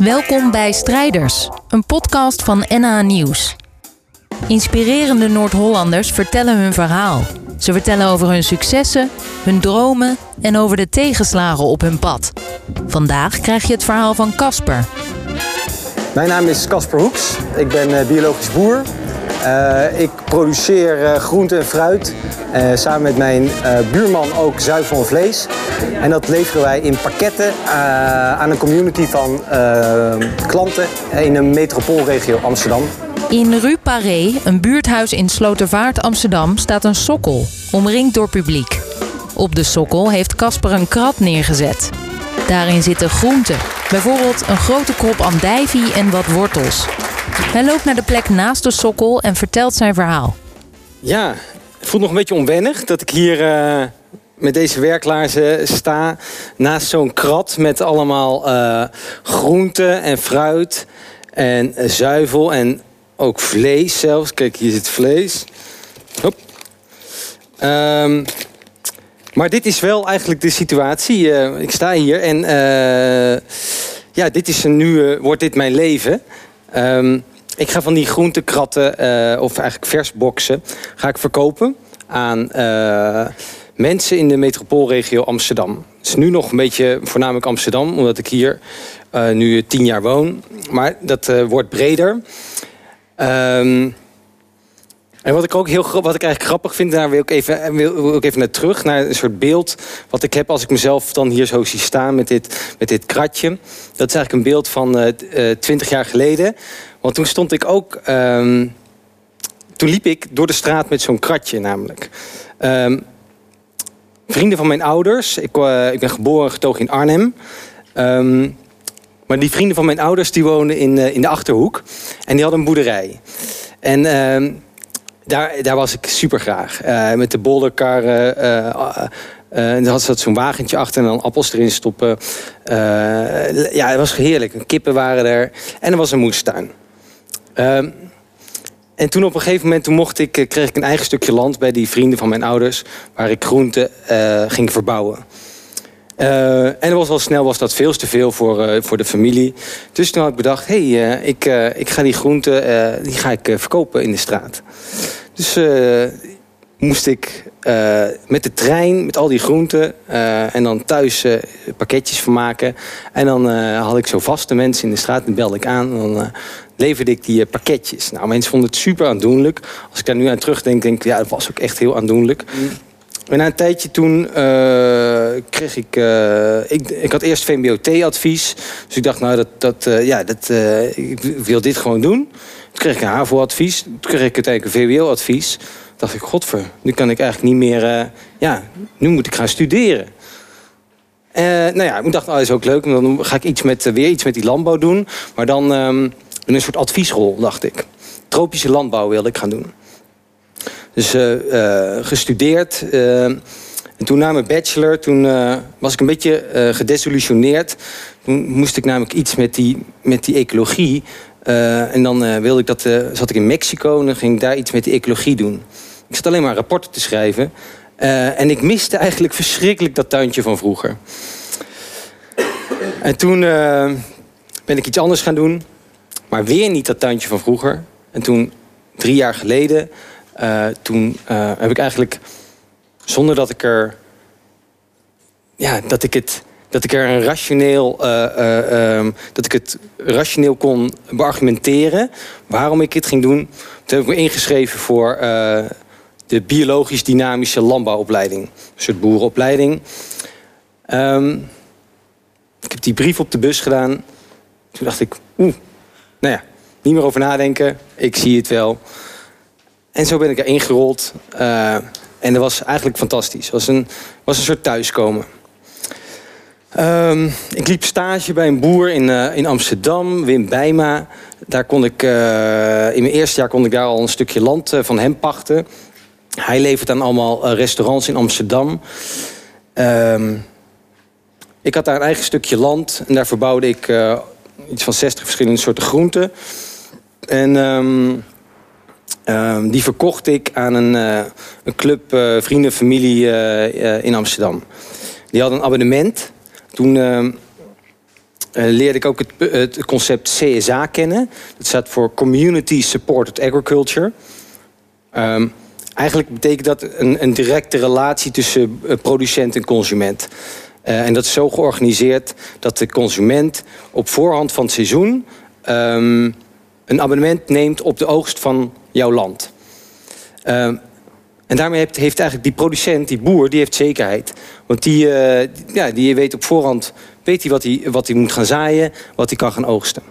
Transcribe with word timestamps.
Welkom 0.00 0.50
bij 0.50 0.72
Strijders, 0.72 1.48
een 1.68 1.86
podcast 1.86 2.42
van 2.42 2.64
NA 2.68 3.02
Nieuws. 3.02 3.56
Inspirerende 4.46 5.28
Noord-Hollanders 5.28 6.12
vertellen 6.12 6.58
hun 6.58 6.72
verhaal. 6.72 7.22
Ze 7.58 7.72
vertellen 7.72 8.06
over 8.06 8.28
hun 8.28 8.44
successen, 8.44 9.10
hun 9.44 9.60
dromen 9.60 10.16
en 10.40 10.56
over 10.56 10.76
de 10.76 10.88
tegenslagen 10.88 11.64
op 11.64 11.80
hun 11.80 11.98
pad. 11.98 12.32
Vandaag 12.86 13.40
krijg 13.40 13.66
je 13.66 13.72
het 13.72 13.84
verhaal 13.84 14.14
van 14.14 14.34
Casper. 14.34 14.84
Mijn 16.14 16.28
naam 16.28 16.46
is 16.46 16.66
Casper 16.66 17.00
Hoeks. 17.00 17.36
Ik 17.56 17.68
ben 17.68 17.98
eh, 18.00 18.06
biologisch 18.06 18.52
boer. 18.52 18.82
Uh, 19.44 20.00
ik 20.00 20.10
produceer 20.24 21.02
uh, 21.02 21.14
groente 21.14 21.56
en 21.56 21.64
fruit. 21.64 22.14
Uh, 22.54 22.62
samen 22.74 23.02
met 23.02 23.16
mijn 23.16 23.50
buurman 23.92 24.32
ook 24.36 24.60
zuivel 24.60 24.96
en 24.96 25.06
vlees. 25.06 25.46
En 26.00 26.10
dat 26.10 26.28
leveren 26.28 26.62
wij 26.62 26.80
in 26.80 26.96
pakketten 27.02 27.52
aan 28.38 28.50
een 28.50 28.58
community 28.58 29.06
van 29.06 29.40
klanten 30.46 30.84
in 31.16 31.34
de 31.34 31.42
metropoolregio 31.42 32.38
Amsterdam. 32.42 32.82
In 33.28 33.58
Rue 33.58 33.78
Paré, 33.82 34.32
een 34.44 34.60
buurthuis 34.60 35.12
in 35.12 35.28
Slotervaart, 35.28 36.02
Amsterdam, 36.02 36.56
staat 36.56 36.84
een 36.84 36.94
sokkel, 36.94 37.46
omringd 37.72 38.14
door 38.14 38.28
publiek. 38.28 38.80
Op 39.34 39.54
de 39.54 39.62
sokkel 39.62 40.10
heeft 40.10 40.34
Casper 40.34 40.72
een 40.72 40.88
krat 40.88 41.20
neergezet. 41.20 41.90
Daarin 42.46 42.82
zitten 42.82 43.10
groenten, 43.10 43.56
bijvoorbeeld 43.90 44.48
een 44.48 44.56
grote 44.56 44.94
krop 44.94 45.20
andijvie 45.20 45.92
en 45.92 46.10
wat 46.10 46.26
wortels. 46.26 46.86
Hij 47.32 47.64
loopt 47.64 47.84
naar 47.84 47.94
de 47.94 48.02
plek 48.02 48.28
naast 48.28 48.62
de 48.62 48.70
sokkel 48.70 49.20
en 49.20 49.36
vertelt 49.36 49.74
zijn 49.74 49.94
verhaal. 49.94 50.36
Ja, 51.00 51.34
het 51.78 51.88
voelt 51.88 52.02
nog 52.02 52.10
een 52.10 52.16
beetje 52.16 52.34
onwennig 52.34 52.84
dat 52.84 53.00
ik 53.00 53.10
hier 53.10 53.40
uh, 53.40 53.84
met 54.34 54.54
deze 54.54 54.80
werklaarzen 54.80 55.68
sta. 55.68 56.16
Naast 56.56 56.88
zo'n 56.88 57.12
krat 57.12 57.56
met 57.56 57.80
allemaal 57.80 58.48
uh, 58.48 58.84
groenten 59.22 60.02
en 60.02 60.18
fruit 60.18 60.86
en 61.32 61.74
uh, 61.76 61.88
zuivel 61.88 62.54
en 62.54 62.80
ook 63.16 63.40
vlees 63.40 64.00
zelfs. 64.00 64.34
Kijk, 64.34 64.56
hier 64.56 64.72
zit 64.72 64.88
vlees. 64.88 65.44
Hop. 66.22 66.34
Um, 67.62 68.24
maar 69.34 69.48
dit 69.48 69.66
is 69.66 69.80
wel 69.80 70.08
eigenlijk 70.08 70.40
de 70.40 70.50
situatie. 70.50 71.30
ik 71.58 71.70
sta 71.70 71.92
hier 71.92 72.20
en 72.20 72.40
ja, 74.12 74.30
dit 74.30 74.48
is 74.48 74.62
nu 74.64 75.18
wordt 75.20 75.40
dit 75.40 75.54
mijn 75.54 75.74
leven. 75.74 76.22
Um, 76.76 77.24
ik 77.56 77.70
ga 77.70 77.82
van 77.82 77.94
die 77.94 78.06
groentekratten, 78.06 78.94
uh, 79.34 79.42
of 79.42 79.58
eigenlijk 79.58 79.90
versboxen, 79.90 80.62
ga 80.94 81.08
ik 81.08 81.18
verkopen 81.18 81.76
aan 82.06 82.48
uh, 82.56 83.26
mensen 83.74 84.18
in 84.18 84.28
de 84.28 84.36
metropoolregio 84.36 85.22
Amsterdam. 85.22 85.84
Het 85.98 86.06
is 86.06 86.14
nu 86.14 86.30
nog 86.30 86.50
een 86.50 86.56
beetje 86.56 87.00
voornamelijk 87.02 87.46
Amsterdam, 87.46 87.98
omdat 87.98 88.18
ik 88.18 88.26
hier 88.26 88.58
uh, 89.14 89.30
nu 89.30 89.66
tien 89.66 89.84
jaar 89.84 90.02
woon. 90.02 90.42
Maar 90.70 90.96
dat 91.00 91.32
wordt 91.48 91.68
breder. 91.68 92.22
Um, 93.16 93.94
en 95.22 95.34
wat 95.34 95.44
ik 95.44 95.54
ook 95.54 95.68
heel 95.68 95.82
wat 95.82 96.14
ik 96.14 96.22
eigenlijk 96.22 96.42
grappig 96.42 96.74
vind, 96.74 96.92
daar 96.92 97.10
wil 97.10 97.20
ik 97.20 97.30
even, 97.30 97.74
wil, 97.74 98.16
ik 98.16 98.24
even 98.24 98.38
naar 98.38 98.50
terug, 98.50 98.84
naar 98.84 99.06
een 99.06 99.14
soort 99.14 99.38
beeld 99.38 99.74
wat 100.10 100.22
ik 100.22 100.34
heb 100.34 100.50
als 100.50 100.62
ik 100.62 100.70
mezelf 100.70 101.12
dan 101.12 101.28
hier 101.28 101.46
zo 101.46 101.64
zie 101.64 101.78
staan 101.78 102.14
met 102.14 102.28
dit, 102.28 102.74
met 102.78 102.88
dit 102.88 103.06
kratje. 103.06 103.48
Dat 103.96 104.08
is 104.08 104.14
eigenlijk 104.14 104.32
een 104.32 104.52
beeld 104.52 104.68
van 104.68 105.14
twintig 105.58 105.88
jaar 105.88 106.04
geleden. 106.04 106.56
Want 107.00 107.14
toen 107.14 107.26
stond 107.26 107.52
ik 107.52 107.64
ook. 107.64 108.00
Um, 108.08 108.74
toen 109.76 109.88
liep 109.88 110.06
ik 110.06 110.26
door 110.30 110.46
de 110.46 110.52
straat 110.52 110.88
met 110.88 111.00
zo'n 111.00 111.18
kratje, 111.18 111.60
namelijk. 111.60 112.10
Um, 112.58 113.04
vrienden 114.28 114.58
van 114.58 114.66
mijn 114.66 114.82
ouders. 114.82 115.38
Ik, 115.38 115.56
uh, 115.56 115.92
ik 115.92 116.00
ben 116.00 116.10
geboren 116.10 116.44
en 116.44 116.52
getogen 116.52 116.80
in 116.80 116.90
Arnhem. 116.90 117.34
Um, 117.94 118.56
maar 119.26 119.38
die 119.38 119.50
vrienden 119.50 119.76
van 119.76 119.84
mijn 119.84 120.00
ouders 120.00 120.30
die 120.32 120.44
woonden 120.44 120.76
in, 120.76 120.96
uh, 120.96 121.14
in 121.14 121.20
de 121.20 121.28
achterhoek. 121.28 121.82
En 122.24 122.32
die 122.32 122.42
hadden 122.42 122.58
een 122.58 122.66
boerderij. 122.66 123.20
En 123.80 124.04
daar, 125.30 125.62
daar 125.62 125.76
was 125.76 125.92
ik 125.92 126.06
super 126.06 126.40
graag. 126.40 126.84
Uh, 126.84 127.12
met 127.12 127.30
de 127.30 127.38
bolderkar. 127.38 128.04
en 129.48 129.84
dan 129.84 129.92
had 129.92 130.02
ze 130.02 130.14
zo'n 130.16 130.34
wagentje 130.34 130.76
achter 130.76 131.02
en 131.02 131.08
dan 131.08 131.20
appels 131.20 131.52
erin 131.52 131.70
stoppen. 131.70 132.18
ja, 133.72 133.88
het 133.88 133.96
was 133.96 134.16
heerlijk. 134.16 134.66
Kippen 134.66 134.94
waren 134.94 135.26
er. 135.26 135.50
En 135.80 135.92
er 135.92 135.98
was 135.98 136.10
een 136.10 136.18
moestuin. 136.18 136.70
Uh, 137.54 137.78
en 139.00 139.10
toen 139.10 139.24
op 139.24 139.34
een 139.34 139.40
gegeven 139.40 139.66
moment 139.66 139.84
toen 139.84 139.94
mocht 139.94 140.18
ik, 140.18 140.36
eh, 140.36 140.48
kreeg 140.48 140.68
ik 140.68 140.76
een 140.76 140.82
eigen 140.82 141.04
stukje 141.04 141.32
land 141.32 141.58
bij 141.58 141.70
die 141.70 141.88
vrienden 141.88 142.18
van 142.18 142.28
mijn 142.28 142.42
ouders, 142.42 142.84
waar 143.14 143.30
ik 143.30 143.44
groenten 143.44 143.90
uh, 144.10 144.44
ging 144.48 144.72
verbouwen. 144.72 145.18
Uh, 146.20 146.66
en 146.66 146.80
er 146.80 146.94
was 146.94 147.08
al 147.08 147.18
snel 147.18 147.44
was 147.44 147.58
dat 147.58 147.74
veel 147.74 147.92
te 147.92 148.06
veel 148.06 148.32
voor, 148.32 148.82
voor 148.82 148.96
de 148.96 149.04
familie. 149.04 149.54
Dus 149.92 150.10
toen 150.10 150.22
had 150.22 150.30
ik 150.30 150.36
bedacht, 150.36 150.66
hé, 150.66 150.90
hey, 150.90 151.20
ik, 151.22 151.44
ik 151.76 151.90
ga 151.90 152.02
die 152.02 152.12
groenten 152.12 152.62
die 153.02 153.12
ga 153.12 153.30
ik, 153.30 153.54
verkopen 153.56 154.02
in 154.02 154.10
de 154.10 154.16
straat. 154.16 154.62
Dus 155.34 155.58
moest 156.78 157.06
ik 157.06 157.44
met 158.26 158.42
de 158.42 158.52
trein, 158.54 159.06
met 159.06 159.16
al 159.16 159.28
die 159.28 159.38
groenten 159.38 159.94
en 160.52 160.62
dan 160.62 160.84
thuis 160.84 161.26
pakketjes 161.76 162.20
van 162.20 162.32
maken. 162.32 162.76
En 163.12 163.26
dan 163.26 163.48
had 163.74 163.98
ik 163.98 164.06
zo 164.06 164.18
vaste 164.18 164.54
mensen 164.54 164.84
in 164.84 164.94
de 164.94 165.00
straat 165.00 165.24
en 165.24 165.34
belde 165.34 165.56
ik 165.56 165.66
aan. 165.66 165.92
En 165.92 165.98
dan 165.98 166.32
leverde 166.80 167.10
ik 167.10 167.24
die 167.24 167.40
eh, 167.40 167.50
pakketjes. 167.50 168.10
Nou, 168.10 168.28
mensen 168.28 168.50
vonden 168.50 168.68
het 168.68 168.78
super 168.78 169.06
aandoenlijk. 169.06 169.60
Als 169.90 169.98
ik 169.98 170.06
daar 170.06 170.16
nu 170.16 170.26
aan 170.26 170.38
terugdenk, 170.38 170.82
denk 170.82 170.96
ik, 170.96 171.04
ja, 171.04 171.18
dat 171.18 171.28
was 171.28 171.50
ook 171.50 171.58
echt 171.58 171.78
heel 171.78 171.96
aandoenlijk. 171.96 172.44
Mm. 172.52 172.70
En 173.30 173.38
na 173.38 173.46
een 173.46 173.54
tijdje 173.54 173.90
toen 173.90 174.20
uh, 174.20 174.34
kreeg 175.50 175.76
ik, 175.76 175.96
uh, 175.96 176.70
ik... 176.70 176.90
Ik 176.90 177.12
had 177.12 177.22
eerst 177.22 177.44
VMBO-T-advies. 177.44 178.54
Dus 178.86 178.96
ik 178.96 179.02
dacht, 179.02 179.20
nou, 179.20 179.36
dat, 179.36 179.48
dat, 179.58 179.86
uh, 179.88 180.06
ja, 180.06 180.24
dat, 180.24 180.48
ik 180.96 181.20
wil 181.22 181.60
dit 181.60 181.76
gewoon 181.76 182.00
doen. 182.00 182.28
Toen 182.30 182.72
kreeg 182.72 182.94
ik 182.94 183.02
een 183.02 183.08
HAVO-advies. 183.08 183.82
Toen 183.82 183.98
kreeg 184.00 184.22
ik 184.22 184.34
uiteindelijk 184.34 184.74
een 184.74 184.80
VWO-advies. 184.80 185.58
Dacht 185.96 186.14
ik, 186.14 186.20
godver, 186.20 186.64
nu 186.82 186.92
kan 186.92 187.10
ik 187.10 187.18
eigenlijk 187.18 187.52
niet 187.52 187.70
meer... 187.70 188.10
ja, 188.38 188.62
nu 188.98 189.08
moet 189.08 189.26
ik 189.26 189.34
gaan 189.34 189.48
studeren. 189.48 190.06
nou 191.34 191.82
ja, 191.82 191.98
ik 191.98 192.12
dacht, 192.12 192.28
oh, 192.28 192.40
is 192.40 192.50
ook 192.50 192.64
leuk. 192.64 192.84
Dan 192.84 193.24
ga 193.24 193.36
ik 193.36 193.44
iets 193.44 193.62
met, 193.62 193.92
weer 193.92 194.08
iets 194.08 194.24
met 194.24 194.34
die 194.34 194.44
landbouw 194.44 194.76
doen. 194.76 195.06
Maar 195.34 195.46
dan... 195.46 195.72
Um, 195.72 196.12
een 196.54 196.62
soort 196.62 196.76
adviesrol, 196.76 197.36
dacht 197.40 197.64
ik. 197.64 197.86
Tropische 198.28 198.70
landbouw 198.70 199.08
wilde 199.08 199.28
ik 199.28 199.38
gaan 199.38 199.50
doen. 199.50 199.72
Dus 200.94 201.14
uh, 201.14 201.44
uh, 201.44 201.96
gestudeerd. 202.00 202.84
Uh, 202.92 203.24
en 203.24 204.04
toen 204.04 204.18
na 204.18 204.32
mijn 204.32 204.46
bachelor, 204.46 204.98
toen 204.98 205.22
was 205.78 205.92
ik 205.92 206.00
een 206.00 206.06
beetje 206.06 206.44
gedesillusioneerd. 206.72 207.76
Toen 208.24 208.48
moest 208.48 208.76
ik 208.76 208.84
namelijk 208.84 209.12
iets 209.12 209.34
met 209.34 209.54
die, 209.54 209.82
met 210.02 210.24
die 210.24 210.34
ecologie. 210.34 211.02
en 211.42 212.02
dan 212.02 212.40
wilde 212.40 212.60
ik 212.60 212.66
dat, 212.66 212.80
zat 213.12 213.30
ik 213.30 213.36
in 213.36 213.46
Mexico 213.46 214.06
en 214.06 214.16
ging 214.16 214.34
ik 214.34 214.40
daar 214.40 214.56
iets 214.56 214.70
met 214.70 214.84
die 214.84 214.92
ecologie 214.92 215.36
doen. 215.36 215.62
Ik 216.08 216.16
zat 216.16 216.26
alleen 216.26 216.42
maar 216.42 216.54
rapporten 216.54 216.90
te 216.90 217.00
schrijven. 217.00 217.52
en 218.36 218.50
ik 218.50 218.62
miste 218.62 218.96
eigenlijk 218.96 219.34
verschrikkelijk 219.34 219.94
dat 219.94 220.10
tuintje 220.10 220.42
van 220.42 220.58
vroeger. 220.58 220.96
En 223.02 223.16
toen 223.16 223.40
ben 224.64 224.76
ik 224.76 224.86
iets 224.86 224.98
anders 224.98 225.22
gaan 225.22 225.34
doen. 225.34 225.62
Maar 226.28 226.44
weer 226.44 226.70
niet 226.70 226.86
dat 226.86 227.00
tuintje 227.00 227.28
van 227.28 227.40
vroeger. 227.40 227.82
En 228.10 228.22
toen, 228.22 228.52
drie 228.96 229.14
jaar 229.14 229.34
geleden, 229.34 229.90
uh, 230.42 230.66
toen 230.82 231.18
uh, 231.30 231.52
heb 231.58 231.70
ik 231.70 231.78
eigenlijk, 231.78 232.18
zonder 233.04 233.34
dat 233.34 233.50
ik 233.50 233.62
er, 233.62 233.96
ja, 235.56 235.80
dat 235.80 236.02
ik 236.02 236.14
het, 236.14 236.42
dat 236.68 236.84
ik 236.84 236.92
er 236.92 237.08
een 237.08 237.22
rationeel, 237.22 237.98
uh, 238.04 238.96
um, 238.96 239.14
dat 239.32 239.44
ik 239.44 239.52
het 239.52 239.78
rationeel 239.96 240.56
kon 240.56 240.92
beargumenteren 241.10 242.10
waarom 242.46 242.80
ik 242.80 242.92
het 242.92 243.06
ging 243.06 243.22
doen. 243.22 243.48
Toen 243.84 243.98
heb 243.98 244.08
ik 244.08 244.14
me 244.14 244.22
ingeschreven 244.22 244.78
voor 244.78 245.16
de 246.26 246.42
biologisch 246.46 247.04
dynamische 247.04 247.60
landbouwopleiding, 247.60 248.42
een 248.42 248.50
soort 248.76 249.00
boerenopleiding. 249.00 249.80
Um, 250.92 251.48
ik 252.60 252.70
heb 252.72 252.80
die 252.80 252.94
brief 252.94 253.20
op 253.20 253.30
de 253.30 253.38
bus 253.38 253.60
gedaan. 253.60 254.04
Toen 254.70 254.86
dacht 254.86 255.00
ik, 255.00 255.14
oeh, 255.38 255.54
nou 256.20 256.34
ja, 256.34 256.44
niet 256.82 256.94
meer 256.94 257.02
over 257.02 257.20
nadenken. 257.20 257.78
Ik 257.94 258.16
zie 258.16 258.36
het 258.36 258.48
wel. 258.48 258.78
En 259.92 260.06
zo 260.06 260.18
ben 260.18 260.30
ik 260.30 260.38
erin 260.38 260.60
gerold. 260.60 261.12
Uh, 261.40 261.74
en 262.18 262.32
dat 262.32 262.42
was 262.42 262.64
eigenlijk 262.64 262.98
fantastisch. 262.98 263.44
Het 263.44 263.52
was 263.52 263.68
een, 263.68 263.86
was 264.24 264.36
een 264.36 264.44
soort 264.44 264.62
thuiskomen. 264.62 265.24
Um, 266.78 267.32
ik 267.54 267.68
liep 267.68 267.84
stage 267.84 268.32
bij 268.32 268.46
een 268.46 268.60
boer 268.60 268.90
in, 268.90 269.08
uh, 269.08 269.36
in 269.36 269.46
Amsterdam, 269.46 270.24
Wim 270.24 270.48
Bijma. 270.48 271.06
Daar 271.46 271.64
kon 271.64 271.84
ik, 271.84 272.02
uh, 272.02 272.96
in 272.96 273.02
mijn 273.02 273.14
eerste 273.14 273.40
jaar 273.40 273.48
kon 273.48 273.64
ik 273.64 273.70
daar 273.70 273.84
al 273.84 274.00
een 274.00 274.08
stukje 274.08 274.40
land 274.40 274.76
van 274.80 274.98
hem 274.98 275.18
pachten. 275.18 275.66
Hij 276.34 276.60
levert 276.60 276.90
aan 276.90 277.02
allemaal 277.02 277.54
restaurants 277.54 278.08
in 278.08 278.16
Amsterdam. 278.16 278.80
Um, 279.74 280.44
ik 281.62 281.74
had 281.74 281.84
daar 281.84 281.96
een 281.96 282.02
eigen 282.02 282.24
stukje 282.24 282.56
land 282.56 283.02
en 283.06 283.14
daar 283.14 283.26
verbouwde 283.26 283.68
ik 283.68 283.92
iets 284.70 284.84
van 284.84 284.92
60 284.92 285.24
verschillende 285.24 285.60
soorten 285.60 285.84
groenten. 285.84 286.32
En 287.28 287.56
um, 287.56 288.24
um, 289.30 289.70
die 289.70 289.82
verkocht 289.82 290.26
ik 290.26 290.50
aan 290.52 290.74
een, 290.74 290.94
uh, 290.94 291.24
een 291.64 291.74
club 291.74 292.14
uh, 292.14 292.40
vrienden, 292.40 292.72
familie 292.72 293.24
uh, 293.24 294.04
in 294.04 294.14
Amsterdam. 294.14 294.62
Die 295.30 295.40
hadden 295.40 295.58
een 295.58 295.64
abonnement. 295.64 296.32
Toen 296.70 296.92
leerde 298.52 298.98
ik 298.98 299.04
ook 299.04 299.18
het, 299.18 299.52
het, 299.52 299.84
concept 299.84 300.38
CSA 300.38 300.86
kennen. 300.86 301.30
Dat 301.56 301.66
staat 301.66 301.88
voor 301.88 302.14
Community 302.14 302.82
Supported 302.82 303.40
Agriculture. 303.40 304.12
Ehm, 305.10 305.46
eigenlijk 305.94 306.28
betekent 306.28 306.64
dat 306.64 306.82
een, 306.82 307.22
een, 307.22 307.34
directe 307.34 307.78
relatie 307.78 308.30
tussen 308.30 308.80
producent 309.02 309.56
en 309.56 309.64
consument. 309.64 310.28
en 310.82 311.14
dat 311.14 311.24
is 311.24 311.32
zo 311.32 311.48
georganiseerd 311.48 312.34
dat 312.58 312.78
de 312.78 312.86
consument 312.86 313.62
op 313.90 314.08
voorhand 314.08 314.52
van 314.52 314.64
het 314.64 314.72
seizoen 314.72 315.24
ehm, 315.62 316.30
een 316.84 317.00
abonnement 317.00 317.48
neemt 317.48 317.82
op 317.82 317.98
de 317.98 318.06
oogst 318.06 318.38
van 318.38 318.72
jouw 318.92 319.12
land. 319.12 319.52
Ehm, 320.42 320.76
en 321.46 321.56
daarmee 321.56 321.78
heeft, 321.78 321.96
heeft, 321.96 322.18
eigenlijk 322.18 322.48
die 322.48 322.58
producent, 322.58 323.08
die 323.08 323.18
boer, 323.18 323.48
die 323.50 323.58
heeft 323.58 323.74
zekerheid. 323.74 324.32
Want 324.66 324.82
die, 324.82 325.06
uh, 325.06 325.40
ja, 325.74 325.90
die 325.90 326.14
weet 326.14 326.34
op 326.34 326.44
voorhand 326.44 326.92
weet 327.24 327.42
hij 327.42 327.50
wat, 327.50 327.62
hij 327.62 327.82
wat 327.84 328.06
hij 328.06 328.16
moet 328.16 328.32
gaan 328.32 328.46
zaaien, 328.46 328.92
wat 329.14 329.28
hij 329.28 329.38
kan 329.38 329.52
gaan 329.52 329.66
oogsten. 329.66 330.02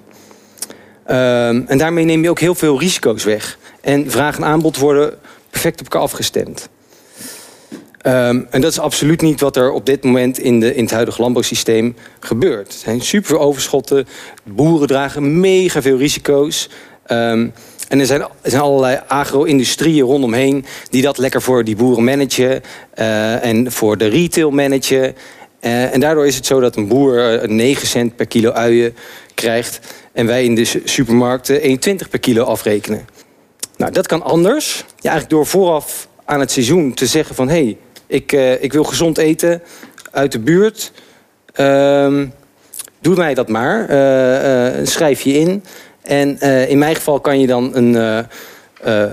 Um, 1.07 1.65
en 1.67 1.77
daarmee 1.77 2.05
neem 2.05 2.23
je 2.23 2.29
ook 2.29 2.39
heel 2.39 2.55
veel 2.55 2.79
risico's 2.79 3.23
weg. 3.23 3.57
En 3.81 4.11
vraag 4.11 4.37
en 4.37 4.45
aanbod 4.45 4.77
worden 4.77 5.13
perfect 5.49 5.79
op 5.79 5.85
elkaar 5.85 6.01
afgestemd. 6.01 6.69
Um, 8.05 8.47
en 8.49 8.61
dat 8.61 8.71
is 8.71 8.79
absoluut 8.79 9.21
niet 9.21 9.39
wat 9.39 9.55
er 9.55 9.71
op 9.71 9.85
dit 9.85 10.03
moment 10.03 10.39
in, 10.39 10.59
de, 10.59 10.75
in 10.75 10.83
het 10.83 10.91
huidige 10.91 11.21
landbouwsysteem 11.21 11.95
gebeurt. 12.19 12.73
Er 12.73 12.79
zijn 12.79 13.01
super 13.01 13.37
overschotten, 13.37 14.07
boeren 14.43 14.87
dragen 14.87 15.39
mega 15.39 15.81
veel 15.81 15.97
risico's. 15.97 16.69
Um, 17.11 17.53
en 17.89 17.99
er 17.99 18.05
zijn, 18.05 18.21
er 18.21 18.29
zijn 18.43 18.61
allerlei 18.61 18.99
agro-industrieën 19.07 20.05
rondomheen 20.05 20.65
die 20.89 21.01
dat 21.01 21.17
lekker 21.17 21.41
voor 21.41 21.63
die 21.63 21.75
boeren 21.75 22.03
managen 22.03 22.61
uh, 22.99 23.45
en 23.45 23.71
voor 23.71 23.97
de 23.97 24.07
retail 24.07 24.51
managen. 24.51 25.15
Uh, 25.61 25.93
en 25.93 25.99
daardoor 25.99 26.27
is 26.27 26.35
het 26.35 26.45
zo 26.45 26.59
dat 26.59 26.75
een 26.75 26.87
boer 26.87 27.41
9 27.45 27.87
cent 27.87 28.15
per 28.15 28.27
kilo 28.27 28.51
uien 28.51 28.95
krijgt 29.33 29.79
en 30.13 30.25
wij 30.25 30.43
in 30.43 30.55
de 30.55 30.81
supermarkten 30.83 31.61
1,20 31.61 32.09
per 32.09 32.19
kilo 32.19 32.43
afrekenen. 32.43 33.07
Nou, 33.77 33.91
dat 33.91 34.07
kan 34.07 34.21
anders. 34.21 34.77
Ja, 34.77 35.09
eigenlijk 35.09 35.29
door 35.29 35.45
vooraf 35.45 36.07
aan 36.25 36.39
het 36.39 36.51
seizoen 36.51 36.93
te 36.93 37.05
zeggen 37.05 37.35
van... 37.35 37.47
hé, 37.49 37.63
hey, 37.63 37.77
ik, 38.07 38.31
ik 38.61 38.73
wil 38.73 38.83
gezond 38.83 39.17
eten 39.17 39.61
uit 40.11 40.31
de 40.31 40.39
buurt. 40.39 40.91
Uh, 41.55 42.23
doe 43.01 43.15
mij 43.15 43.33
dat 43.33 43.47
maar. 43.47 43.85
Schrijf 44.87 45.21
je 45.21 45.33
in. 45.33 45.63
En 46.01 46.39
in 46.67 46.77
mijn 46.77 46.95
geval 46.95 47.19
kan 47.19 47.39
je 47.39 47.47
dan 47.47 47.75
een 47.75 48.27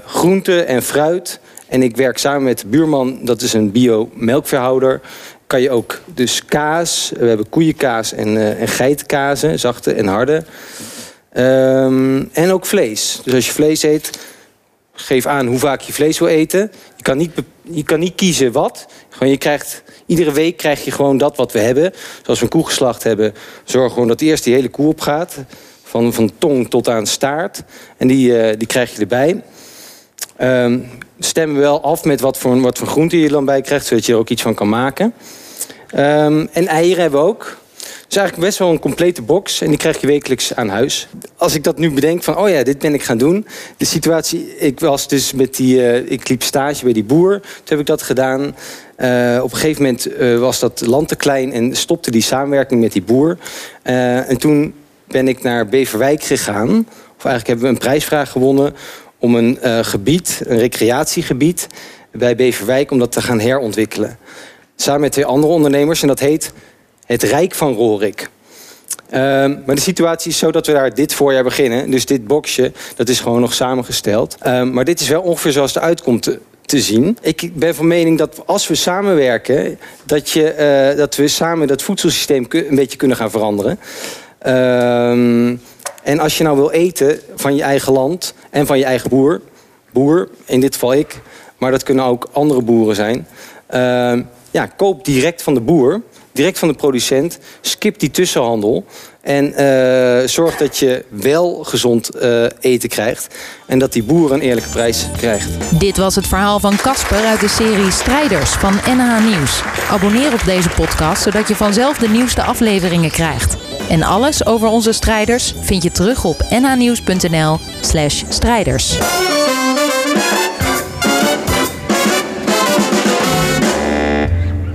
groente 0.06 0.62
en 0.62 0.82
fruit... 0.82 1.40
en 1.68 1.82
ik 1.82 1.96
werk 1.96 2.18
samen 2.18 2.42
met 2.42 2.58
de 2.58 2.66
buurman, 2.66 3.18
dat 3.22 3.42
is 3.42 3.52
een 3.52 3.70
bio-melkverhouder... 3.72 5.00
kan 5.46 5.60
je 5.60 5.70
ook 5.70 6.00
dus 6.06 6.44
kaas, 6.44 7.12
we 7.18 7.26
hebben 7.26 7.48
koeienkaas 7.48 8.12
en, 8.12 8.56
en 8.58 8.68
geitenkazen, 8.68 9.58
zachte 9.58 9.92
en 9.92 10.06
harde... 10.06 10.44
Um, 11.38 12.30
en 12.32 12.50
ook 12.50 12.66
vlees. 12.66 13.20
Dus 13.24 13.34
als 13.34 13.46
je 13.46 13.52
vlees 13.52 13.82
eet, 13.82 14.10
geef 14.92 15.26
aan 15.26 15.46
hoe 15.46 15.58
vaak 15.58 15.80
je 15.80 15.92
vlees 15.92 16.18
wil 16.18 16.28
eten. 16.28 16.72
Je 16.96 17.02
kan 17.02 17.16
niet, 17.16 17.30
je 17.62 17.82
kan 17.82 17.98
niet 17.98 18.14
kiezen 18.14 18.52
wat. 18.52 18.86
Gewoon 19.08 19.28
je 19.32 19.38
krijgt, 19.38 19.82
iedere 20.06 20.32
week 20.32 20.56
krijg 20.56 20.84
je 20.84 20.90
gewoon 20.90 21.18
dat 21.18 21.36
wat 21.36 21.52
we 21.52 21.58
hebben. 21.58 21.92
Zoals 22.22 22.38
we 22.38 22.44
een 22.44 22.50
koe 22.50 22.66
geslacht 22.66 23.02
hebben, 23.02 23.34
zorg 23.64 23.92
gewoon 23.92 24.08
dat 24.08 24.20
eerst 24.20 24.44
die 24.44 24.54
hele 24.54 24.68
koe 24.68 24.88
opgaat. 24.88 25.36
Van, 25.88 26.12
van 26.12 26.30
tong 26.38 26.70
tot 26.70 26.88
aan 26.88 27.06
staart. 27.06 27.62
En 27.96 28.08
die, 28.08 28.28
uh, 28.28 28.56
die 28.58 28.66
krijg 28.66 28.94
je 28.94 29.00
erbij. 29.00 29.42
Um, 30.40 30.88
stemmen 31.18 31.56
we 31.56 31.62
wel 31.62 31.82
af 31.82 32.04
met 32.04 32.20
wat 32.20 32.38
voor, 32.38 32.60
wat 32.60 32.78
voor 32.78 32.86
groente 32.86 33.18
je 33.18 33.24
er 33.24 33.30
dan 33.30 33.44
bij 33.44 33.60
krijgt, 33.60 33.86
zodat 33.86 34.06
je 34.06 34.12
er 34.12 34.18
ook 34.18 34.28
iets 34.28 34.42
van 34.42 34.54
kan 34.54 34.68
maken. 34.68 35.12
Um, 35.94 36.48
en 36.52 36.66
eieren 36.66 37.02
hebben 37.02 37.20
we 37.20 37.26
ook 37.26 37.56
is 38.08 38.16
eigenlijk 38.16 38.48
best 38.48 38.58
wel 38.58 38.70
een 38.70 38.78
complete 38.78 39.22
box 39.22 39.60
en 39.60 39.68
die 39.68 39.78
krijg 39.78 40.00
je 40.00 40.06
wekelijks 40.06 40.54
aan 40.54 40.68
huis. 40.68 41.08
Als 41.36 41.54
ik 41.54 41.64
dat 41.64 41.78
nu 41.78 41.90
bedenk 41.90 42.22
van, 42.22 42.38
oh 42.38 42.48
ja, 42.48 42.62
dit 42.62 42.78
ben 42.78 42.94
ik 42.94 43.02
gaan 43.02 43.18
doen. 43.18 43.46
De 43.76 43.84
situatie, 43.84 44.58
ik 44.58 44.80
was 44.80 45.08
dus 45.08 45.32
met 45.32 45.56
die, 45.56 45.76
uh, 45.76 46.10
ik 46.10 46.28
liep 46.28 46.42
stage 46.42 46.84
bij 46.84 46.92
die 46.92 47.04
boer. 47.04 47.40
Toen 47.40 47.64
heb 47.64 47.78
ik 47.78 47.86
dat 47.86 48.02
gedaan. 48.02 48.40
Uh, 48.40 49.40
op 49.42 49.52
een 49.52 49.58
gegeven 49.58 49.82
moment 49.82 50.08
was 50.40 50.58
dat 50.60 50.82
land 50.86 51.08
te 51.08 51.16
klein 51.16 51.52
en 51.52 51.76
stopte 51.76 52.10
die 52.10 52.22
samenwerking 52.22 52.80
met 52.80 52.92
die 52.92 53.02
boer. 53.02 53.38
en 53.82 54.36
toen 54.38 54.74
ben 55.06 55.28
ik 55.28 55.42
naar 55.42 55.66
Beverwijk 55.66 56.22
gegaan. 56.22 56.86
Of 57.16 57.24
eigenlijk 57.24 57.46
hebben 57.46 57.64
we 57.64 57.72
een 57.72 57.78
prijsvraag 57.78 58.30
gewonnen 58.30 58.74
om 59.18 59.34
een 59.34 59.84
gebied, 59.84 60.40
een 60.44 60.58
recreatiegebied 60.58 61.66
bij 62.12 62.36
Beverwijk, 62.36 62.90
om 62.90 62.98
dat 62.98 63.12
te 63.12 63.22
gaan 63.22 63.40
herontwikkelen. 63.40 64.18
Samen 64.76 65.00
met 65.00 65.12
twee 65.12 65.26
andere 65.26 65.52
ondernemers 65.52 66.02
en 66.02 66.08
dat 66.08 66.20
heet 66.20 66.52
het 67.06 67.22
Rijk 67.22 67.54
van 67.54 67.74
Rorik. 67.74 68.28
Uh, 69.10 69.20
maar 69.66 69.74
de 69.74 69.80
situatie 69.80 70.30
is 70.30 70.38
zo 70.38 70.50
dat 70.50 70.66
we 70.66 70.72
daar 70.72 70.94
dit 70.94 71.14
voorjaar 71.14 71.44
beginnen. 71.44 71.90
Dus 71.90 72.06
dit 72.06 72.26
boxje, 72.26 72.72
dat 72.96 73.08
is 73.08 73.20
gewoon 73.20 73.40
nog 73.40 73.54
samengesteld. 73.54 74.36
Uh, 74.46 74.62
maar 74.62 74.84
dit 74.84 75.00
is 75.00 75.08
wel 75.08 75.22
ongeveer 75.22 75.52
zoals 75.52 75.74
het 75.74 75.82
uitkomt 75.82 76.22
te, 76.62 76.80
zien. 76.80 77.18
Ik 77.20 77.50
ben 77.54 77.74
van 77.74 77.86
mening 77.86 78.18
dat 78.18 78.42
als 78.46 78.68
we 78.68 78.74
samenwerken... 78.74 79.78
dat, 80.04 80.30
je, 80.30 80.90
uh, 80.92 80.98
dat 80.98 81.16
we 81.16 81.28
samen 81.28 81.66
dat 81.66 81.82
voedselsysteem 81.82 82.46
een 82.48 82.74
beetje 82.74 82.96
kunnen 82.96 83.16
gaan 83.16 83.30
veranderen. 83.30 83.78
Ehm, 84.46 85.56
en 86.02 86.18
als 86.18 86.38
je 86.38 86.44
nou 86.44 86.56
wil 86.56 86.70
eten 86.70 87.20
van 87.34 87.56
je 87.56 87.62
eigen 87.62 87.92
land 87.92 88.34
en 88.50 88.66
van 88.66 88.78
je 88.78 88.84
eigen 88.84 89.10
boer... 89.10 89.40
boer, 89.92 90.28
in 90.44 90.60
dit 90.60 90.72
geval 90.72 90.94
ik, 90.94 91.20
maar 91.58 91.70
dat 91.70 91.82
kunnen 91.82 92.04
ook 92.04 92.28
andere 92.32 92.62
boeren 92.62 92.94
zijn... 92.94 93.26
Ehm, 93.66 94.22
ja, 94.50 94.66
koop 94.66 95.04
direct 95.04 95.42
van 95.42 95.54
de 95.54 95.60
boer 95.60 96.02
direct 96.36 96.58
van 96.58 96.68
de 96.68 96.74
producent. 96.74 97.38
Skip 97.60 97.98
die 97.98 98.10
tussenhandel. 98.10 98.84
En 99.20 99.44
uh, 99.44 100.28
zorg 100.28 100.56
dat 100.56 100.78
je 100.78 101.04
wel 101.08 101.64
gezond 101.64 102.10
uh, 102.22 102.44
eten 102.60 102.88
krijgt. 102.88 103.34
En 103.66 103.78
dat 103.78 103.92
die 103.92 104.02
boer 104.02 104.32
een 104.32 104.40
eerlijke 104.40 104.68
prijs 104.68 105.06
krijgt. 105.16 105.48
Dit 105.78 105.96
was 105.96 106.14
het 106.14 106.26
verhaal 106.26 106.60
van 106.60 106.76
Casper 106.76 107.24
uit 107.24 107.40
de 107.40 107.48
serie 107.48 107.90
Strijders 107.90 108.50
van 108.50 108.72
NH 108.72 109.24
Nieuws. 109.24 109.62
Abonneer 109.90 110.32
op 110.32 110.44
deze 110.44 110.68
podcast, 110.68 111.22
zodat 111.22 111.48
je 111.48 111.56
vanzelf 111.56 111.98
de 111.98 112.08
nieuwste 112.08 112.42
afleveringen 112.42 113.10
krijgt. 113.10 113.55
En 113.88 114.02
alles 114.02 114.46
over 114.46 114.68
onze 114.68 114.92
strijders 114.92 115.54
vind 115.60 115.82
je 115.82 115.90
terug 115.90 116.24
op 116.24 116.46
nhnieuws.nl 116.50 117.58
slash 117.80 118.24
strijders. 118.28 118.98